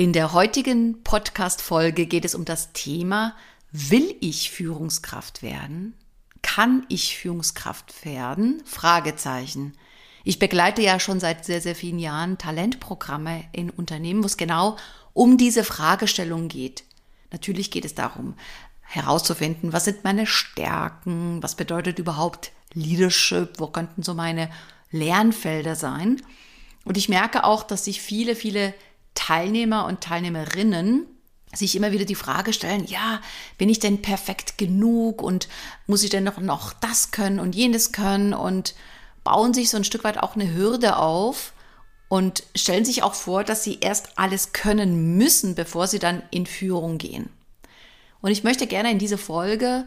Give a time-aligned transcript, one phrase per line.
[0.00, 3.36] In der heutigen Podcast-Folge geht es um das Thema,
[3.70, 5.92] will ich Führungskraft werden?
[6.40, 8.62] Kann ich Führungskraft werden?
[8.64, 9.74] Fragezeichen.
[10.24, 14.78] Ich begleite ja schon seit sehr, sehr vielen Jahren Talentprogramme in Unternehmen, wo es genau
[15.12, 16.84] um diese Fragestellung geht.
[17.30, 18.36] Natürlich geht es darum,
[18.80, 24.48] herauszufinden, was sind meine Stärken, was bedeutet überhaupt Leadership, wo könnten so meine
[24.90, 26.22] Lernfelder sein.
[26.86, 28.72] Und ich merke auch, dass sich viele, viele
[29.14, 31.06] Teilnehmer und Teilnehmerinnen
[31.52, 33.20] sich immer wieder die Frage stellen, ja,
[33.58, 35.48] bin ich denn perfekt genug und
[35.86, 38.74] muss ich denn noch, noch das können und jenes können und
[39.24, 41.52] bauen sich so ein Stück weit auch eine Hürde auf
[42.08, 46.46] und stellen sich auch vor, dass sie erst alles können müssen, bevor sie dann in
[46.46, 47.30] Führung gehen.
[48.20, 49.84] Und ich möchte gerne in dieser Folge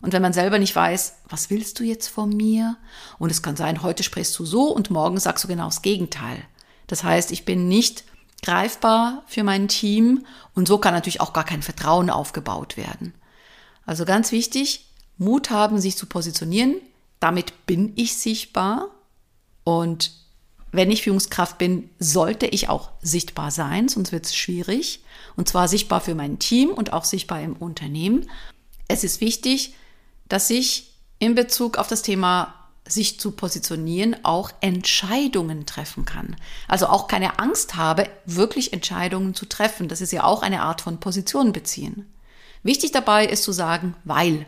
[0.04, 2.76] Und wenn man selber nicht weiß, was willst du jetzt von mir?
[3.20, 6.44] Und es kann sein, heute sprichst du so und morgen sagst du genau das Gegenteil.
[6.88, 8.04] Das heißt, ich bin nicht
[8.44, 13.14] greifbar für mein Team und so kann natürlich auch gar kein Vertrauen aufgebaut werden.
[13.86, 16.76] Also ganz wichtig, Mut haben, sich zu positionieren.
[17.22, 18.90] Damit bin ich sichtbar.
[19.64, 20.12] Und
[20.74, 25.02] wenn ich Führungskraft bin, sollte ich auch sichtbar sein, sonst wird es schwierig.
[25.38, 28.30] Und zwar sichtbar für mein Team und auch sichtbar im Unternehmen.
[28.90, 29.76] Es ist wichtig,
[30.34, 32.56] dass ich in Bezug auf das Thema
[32.88, 36.36] sich zu positionieren, auch Entscheidungen treffen kann.
[36.68, 39.88] Also auch keine Angst habe, wirklich Entscheidungen zu treffen.
[39.90, 42.12] Das ist ja auch eine Art von Position beziehen.
[42.64, 44.48] Wichtig dabei ist zu sagen, weil.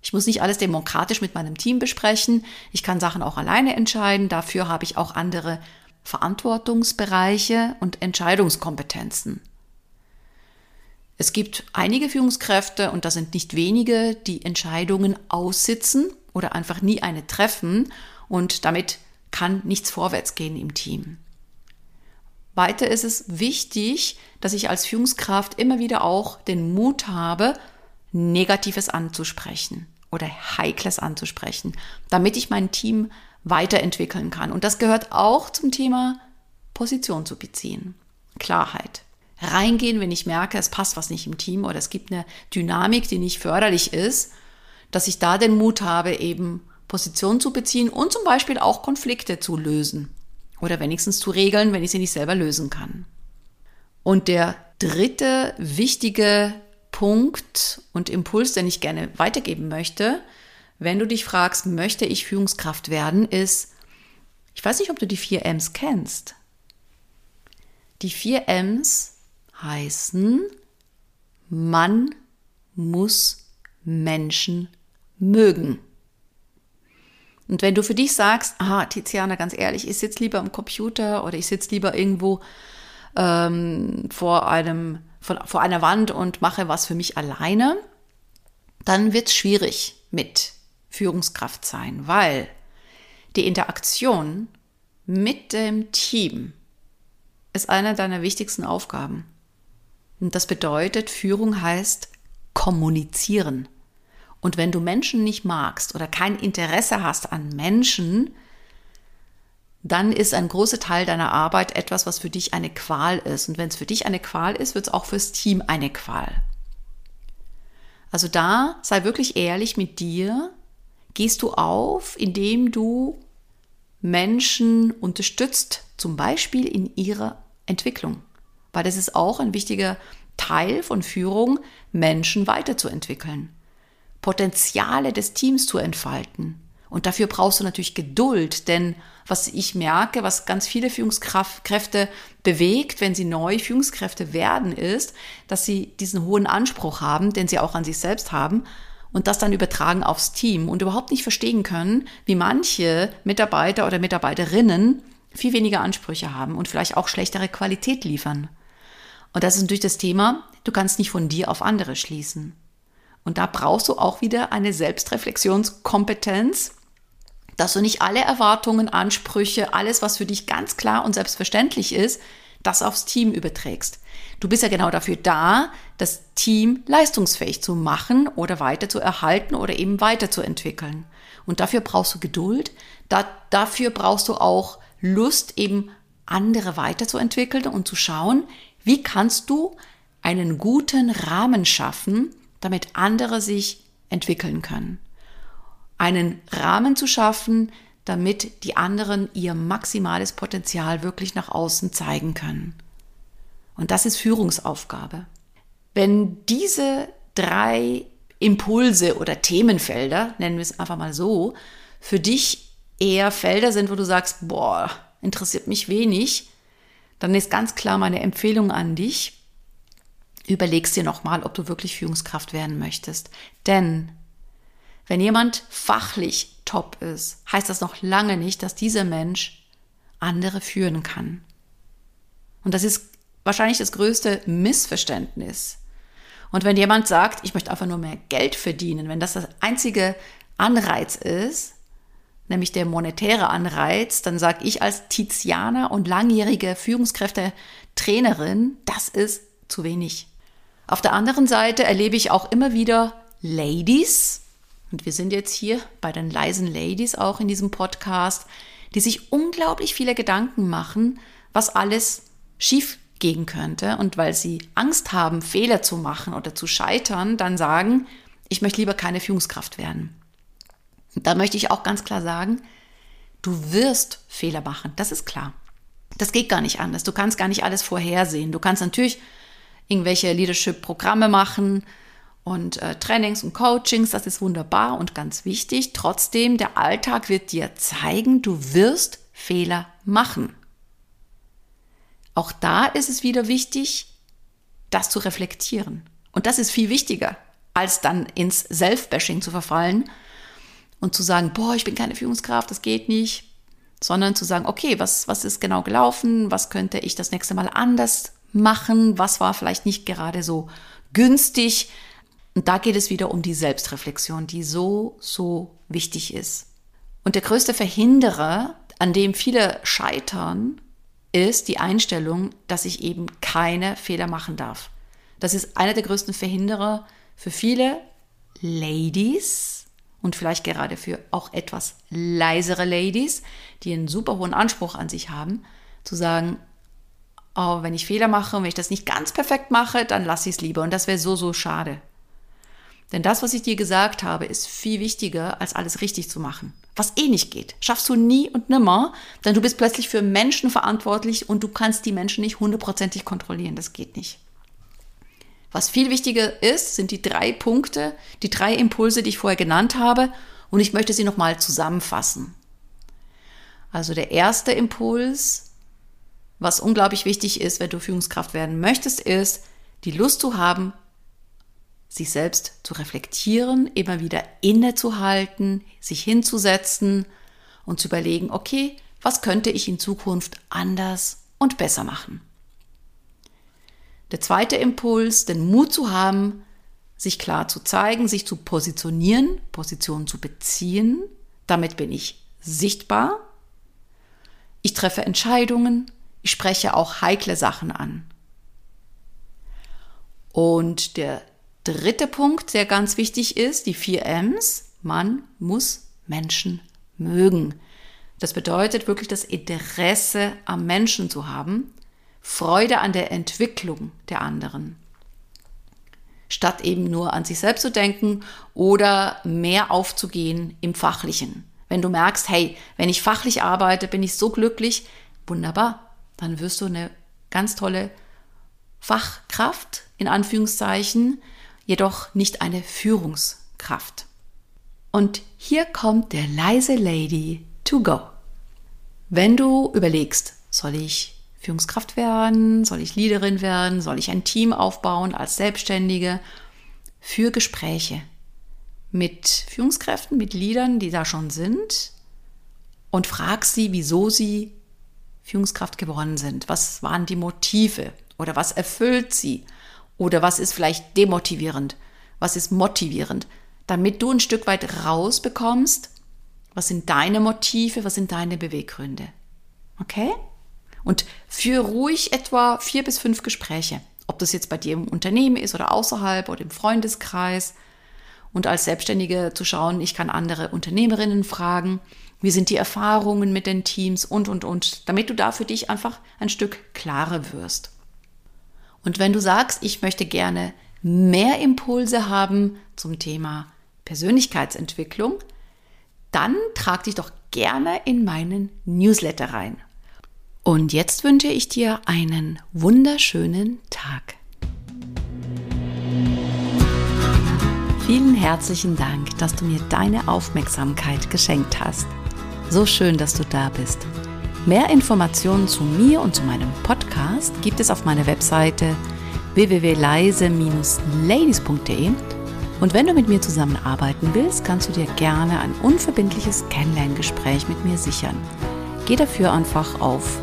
[0.00, 2.46] Ich muss nicht alles demokratisch mit meinem Team besprechen.
[2.72, 4.30] Ich kann Sachen auch alleine entscheiden.
[4.30, 5.60] Dafür habe ich auch andere
[6.02, 9.42] Verantwortungsbereiche und Entscheidungskompetenzen.
[11.18, 17.02] Es gibt einige Führungskräfte, und das sind nicht wenige, die Entscheidungen aussitzen oder einfach nie
[17.02, 17.92] eine treffen
[18.28, 18.98] und damit
[19.32, 21.18] kann nichts vorwärts gehen im Team.
[22.54, 27.54] Weiter ist es wichtig, dass ich als Führungskraft immer wieder auch den Mut habe,
[28.12, 31.76] Negatives anzusprechen oder Heikles anzusprechen,
[32.10, 33.10] damit ich mein Team
[33.44, 34.52] weiterentwickeln kann.
[34.52, 36.20] Und das gehört auch zum Thema
[36.74, 37.94] Position zu beziehen.
[38.38, 39.02] Klarheit.
[39.40, 42.24] Reingehen, wenn ich merke, es passt was nicht im Team oder es gibt eine
[42.54, 44.32] Dynamik, die nicht förderlich ist
[44.90, 49.38] dass ich da den Mut habe, eben Position zu beziehen und zum Beispiel auch Konflikte
[49.40, 50.10] zu lösen
[50.60, 53.04] oder wenigstens zu regeln, wenn ich sie nicht selber lösen kann.
[54.02, 56.54] Und der dritte wichtige
[56.90, 60.20] Punkt und Impuls, den ich gerne weitergeben möchte,
[60.78, 63.72] wenn du dich fragst, möchte ich Führungskraft werden, ist,
[64.54, 66.34] ich weiß nicht, ob du die vier M's kennst.
[68.00, 69.17] Die vier M's
[69.62, 70.42] heißen,
[71.48, 72.14] man
[72.74, 73.46] muss
[73.84, 74.68] Menschen
[75.18, 75.80] mögen.
[77.48, 81.24] Und wenn du für dich sagst, ah, Tiziana, ganz ehrlich, ich sitze lieber am Computer
[81.24, 82.40] oder ich sitze lieber irgendwo
[83.16, 87.78] ähm, vor, einem, vor, vor einer Wand und mache was für mich alleine,
[88.84, 90.52] dann wird es schwierig mit
[90.90, 92.48] Führungskraft sein, weil
[93.34, 94.48] die Interaktion
[95.06, 96.52] mit dem Team
[97.54, 99.24] ist eine deiner wichtigsten Aufgaben.
[100.20, 102.08] Und das bedeutet, Führung heißt
[102.54, 103.68] kommunizieren.
[104.40, 108.34] Und wenn du Menschen nicht magst oder kein Interesse hast an Menschen,
[109.82, 113.48] dann ist ein großer Teil deiner Arbeit etwas, was für dich eine Qual ist.
[113.48, 116.42] Und wenn es für dich eine Qual ist, wird es auch fürs Team eine Qual.
[118.10, 120.50] Also da sei wirklich ehrlich mit dir.
[121.14, 123.18] Gehst du auf, indem du
[124.00, 128.22] Menschen unterstützt, zum Beispiel in ihrer Entwicklung.
[128.78, 129.96] Weil das ist auch ein wichtiger
[130.36, 131.58] Teil von Führung,
[131.90, 133.52] Menschen weiterzuentwickeln.
[134.22, 136.60] Potenziale des Teams zu entfalten.
[136.88, 138.94] Und dafür brauchst du natürlich Geduld, denn
[139.26, 142.08] was ich merke, was ganz viele Führungskräfte
[142.44, 145.12] bewegt, wenn sie neu Führungskräfte werden, ist,
[145.48, 148.62] dass sie diesen hohen Anspruch haben, den sie auch an sich selbst haben,
[149.10, 153.98] und das dann übertragen aufs Team und überhaupt nicht verstehen können, wie manche Mitarbeiter oder
[153.98, 155.02] Mitarbeiterinnen
[155.34, 158.48] viel weniger Ansprüche haben und vielleicht auch schlechtere Qualität liefern.
[159.32, 162.54] Und das ist natürlich das Thema, du kannst nicht von dir auf andere schließen.
[163.24, 166.72] Und da brauchst du auch wieder eine Selbstreflexionskompetenz,
[167.56, 172.20] dass du nicht alle Erwartungen, Ansprüche, alles, was für dich ganz klar und selbstverständlich ist,
[172.62, 174.00] das aufs Team überträgst.
[174.40, 179.54] Du bist ja genau dafür da, das Team leistungsfähig zu machen oder weiter zu erhalten
[179.54, 181.04] oder eben weiterzuentwickeln.
[181.46, 182.72] Und dafür brauchst du Geduld,
[183.08, 185.90] da, dafür brauchst du auch Lust, eben
[186.26, 188.44] andere weiterzuentwickeln und zu schauen,
[188.88, 189.76] wie kannst du
[190.22, 194.98] einen guten Rahmen schaffen, damit andere sich entwickeln können.
[195.98, 197.70] Einen Rahmen zu schaffen,
[198.06, 202.74] damit die anderen ihr maximales Potenzial wirklich nach außen zeigen können.
[203.76, 205.26] Und das ist Führungsaufgabe.
[205.92, 208.06] Wenn diese drei
[208.38, 211.52] Impulse oder Themenfelder, nennen wir es einfach mal so,
[212.00, 214.90] für dich eher Felder sind, wo du sagst, boah,
[215.20, 216.48] interessiert mich wenig,
[217.18, 219.40] dann ist ganz klar meine Empfehlung an dich,
[220.46, 223.30] überlegst dir nochmal, ob du wirklich Führungskraft werden möchtest.
[223.66, 224.10] Denn
[225.06, 229.66] wenn jemand fachlich top ist, heißt das noch lange nicht, dass dieser Mensch
[230.20, 231.42] andere führen kann.
[232.64, 233.10] Und das ist
[233.44, 235.78] wahrscheinlich das größte Missverständnis.
[236.50, 240.14] Und wenn jemand sagt, ich möchte einfach nur mehr Geld verdienen, wenn das das einzige
[240.56, 241.74] Anreiz ist,
[242.48, 249.84] nämlich der monetäre Anreiz, dann sage ich als Tizianer und langjährige Führungskräfte-Trainerin, das ist zu
[249.84, 250.28] wenig.
[250.86, 254.42] Auf der anderen Seite erlebe ich auch immer wieder Ladies,
[254.90, 258.46] und wir sind jetzt hier bei den leisen Ladies auch in diesem Podcast,
[258.94, 261.20] die sich unglaublich viele Gedanken machen,
[261.52, 262.22] was alles
[262.58, 263.98] schief gehen könnte.
[263.98, 268.06] Und weil sie Angst haben, Fehler zu machen oder zu scheitern, dann sagen,
[268.48, 270.14] ich möchte lieber keine Führungskraft werden.
[271.22, 272.62] Da möchte ich auch ganz klar sagen,
[273.42, 275.52] du wirst Fehler machen, das ist klar.
[276.16, 277.04] Das geht gar nicht anders.
[277.04, 278.50] Du kannst gar nicht alles vorhersehen.
[278.50, 279.18] Du kannst natürlich
[279.88, 281.84] irgendwelche Leadership-Programme machen
[282.44, 285.92] und äh, Trainings und Coachings, das ist wunderbar und ganz wichtig.
[285.92, 290.54] Trotzdem, der Alltag wird dir zeigen, du wirst Fehler machen.
[292.34, 294.14] Auch da ist es wieder wichtig,
[294.90, 296.08] das zu reflektieren.
[296.32, 297.36] Und das ist viel wichtiger,
[297.74, 300.08] als dann ins Self-Bashing zu verfallen
[301.00, 303.44] und zu sagen, boah, ich bin keine Führungskraft, das geht nicht,
[304.02, 307.68] sondern zu sagen, okay, was, was ist genau gelaufen, was könnte ich das nächste Mal
[307.68, 310.68] anders machen, was war vielleicht nicht gerade so
[311.12, 311.90] günstig.
[312.54, 316.66] Und da geht es wieder um die Selbstreflexion, die so, so wichtig ist.
[317.24, 320.80] Und der größte Verhinderer, an dem viele scheitern,
[321.32, 324.90] ist die Einstellung, dass ich eben keine Fehler machen darf.
[325.38, 328.00] Das ist einer der größten Verhinderer für viele
[328.60, 329.77] Ladies
[330.22, 333.42] und vielleicht gerade für auch etwas leisere Ladies,
[333.82, 335.64] die einen super hohen Anspruch an sich haben,
[336.04, 336.58] zu sagen,
[337.54, 340.48] oh, wenn ich Fehler mache und wenn ich das nicht ganz perfekt mache, dann lasse
[340.48, 340.82] ich es lieber.
[340.82, 342.00] Und das wäre so, so schade.
[343.12, 346.74] Denn das, was ich dir gesagt habe, ist viel wichtiger, als alles richtig zu machen.
[346.94, 347.74] Was eh nicht geht.
[347.80, 352.04] Schaffst du nie und nimmer, denn du bist plötzlich für Menschen verantwortlich und du kannst
[352.04, 353.76] die Menschen nicht hundertprozentig kontrollieren.
[353.76, 354.38] Das geht nicht.
[355.70, 359.96] Was viel wichtiger ist, sind die drei Punkte, die drei Impulse, die ich vorher genannt
[359.96, 360.32] habe.
[360.70, 362.54] Und ich möchte sie nochmal zusammenfassen.
[363.90, 365.70] Also der erste Impuls,
[366.58, 369.64] was unglaublich wichtig ist, wenn du Führungskraft werden möchtest, ist,
[370.04, 370.92] die Lust zu haben,
[372.08, 377.26] sich selbst zu reflektieren, immer wieder innezuhalten, sich hinzusetzen
[377.84, 382.40] und zu überlegen, okay, was könnte ich in Zukunft anders und besser machen?
[384.30, 386.62] Der zweite Impuls, den Mut zu haben,
[387.16, 391.22] sich klar zu zeigen, sich zu positionieren, Positionen zu beziehen.
[391.66, 393.40] Damit bin ich sichtbar.
[394.82, 396.10] Ich treffe Entscheidungen.
[396.42, 398.24] Ich spreche auch heikle Sachen an.
[400.52, 401.42] Und der
[401.84, 404.92] dritte Punkt, der ganz wichtig ist, die vier M's.
[405.02, 406.80] Man muss Menschen
[407.16, 407.80] mögen.
[408.38, 411.92] Das bedeutet wirklich das Interesse am Menschen zu haben
[412.50, 414.96] Freude an der Entwicklung der anderen.
[416.48, 421.70] Statt eben nur an sich selbst zu denken oder mehr aufzugehen im Fachlichen.
[421.90, 425.06] Wenn du merkst, hey, wenn ich fachlich arbeite, bin ich so glücklich,
[425.46, 427.10] wunderbar, dann wirst du eine
[427.50, 428.10] ganz tolle
[428.98, 431.42] Fachkraft, in Anführungszeichen,
[431.84, 434.24] jedoch nicht eine Führungskraft.
[435.12, 438.22] Und hier kommt der leise Lady to go.
[439.28, 441.37] Wenn du überlegst, soll ich
[441.68, 442.86] Führungskraft werden?
[442.86, 444.00] Soll ich Leaderin werden?
[444.00, 446.40] Soll ich ein Team aufbauen als Selbstständige?
[447.20, 448.22] Für Gespräche
[449.10, 452.12] mit Führungskräften, mit Leadern, die da schon sind
[453.10, 454.72] und frag sie, wieso sie
[455.42, 456.70] Führungskraft geworden sind.
[456.70, 459.64] Was waren die Motive oder was erfüllt sie?
[460.16, 461.96] Oder was ist vielleicht demotivierend?
[462.38, 463.46] Was ist motivierend?
[463.86, 466.08] Damit du ein Stück weit rausbekommst,
[466.72, 469.28] was sind deine Motive, was sind deine Beweggründe.
[470.00, 470.30] Okay?
[471.08, 474.02] Und führe ruhig etwa vier bis fünf Gespräche.
[474.26, 477.72] Ob das jetzt bei dir im Unternehmen ist oder außerhalb oder im Freundeskreis.
[478.52, 482.00] Und als Selbstständige zu schauen, ich kann andere Unternehmerinnen fragen,
[482.42, 485.88] wie sind die Erfahrungen mit den Teams und, und, und, damit du da für dich
[485.88, 487.90] einfach ein Stück klarer wirst.
[489.02, 493.72] Und wenn du sagst, ich möchte gerne mehr Impulse haben zum Thema
[494.04, 495.38] Persönlichkeitsentwicklung,
[496.32, 499.78] dann trag dich doch gerne in meinen Newsletter rein.
[500.68, 504.34] Und jetzt wünsche ich dir einen wunderschönen Tag.
[508.04, 512.06] Vielen herzlichen Dank, dass du mir deine Aufmerksamkeit geschenkt hast.
[512.68, 514.06] So schön, dass du da bist.
[514.66, 518.94] Mehr Informationen zu mir und zu meinem Podcast gibt es auf meiner Webseite
[519.54, 522.10] www.leise-ladies.de
[522.82, 527.82] und wenn du mit mir zusammenarbeiten willst, kannst du dir gerne ein unverbindliches Kennenlerngespräch mit
[527.86, 528.36] mir sichern.
[529.06, 530.42] Geh dafür einfach auf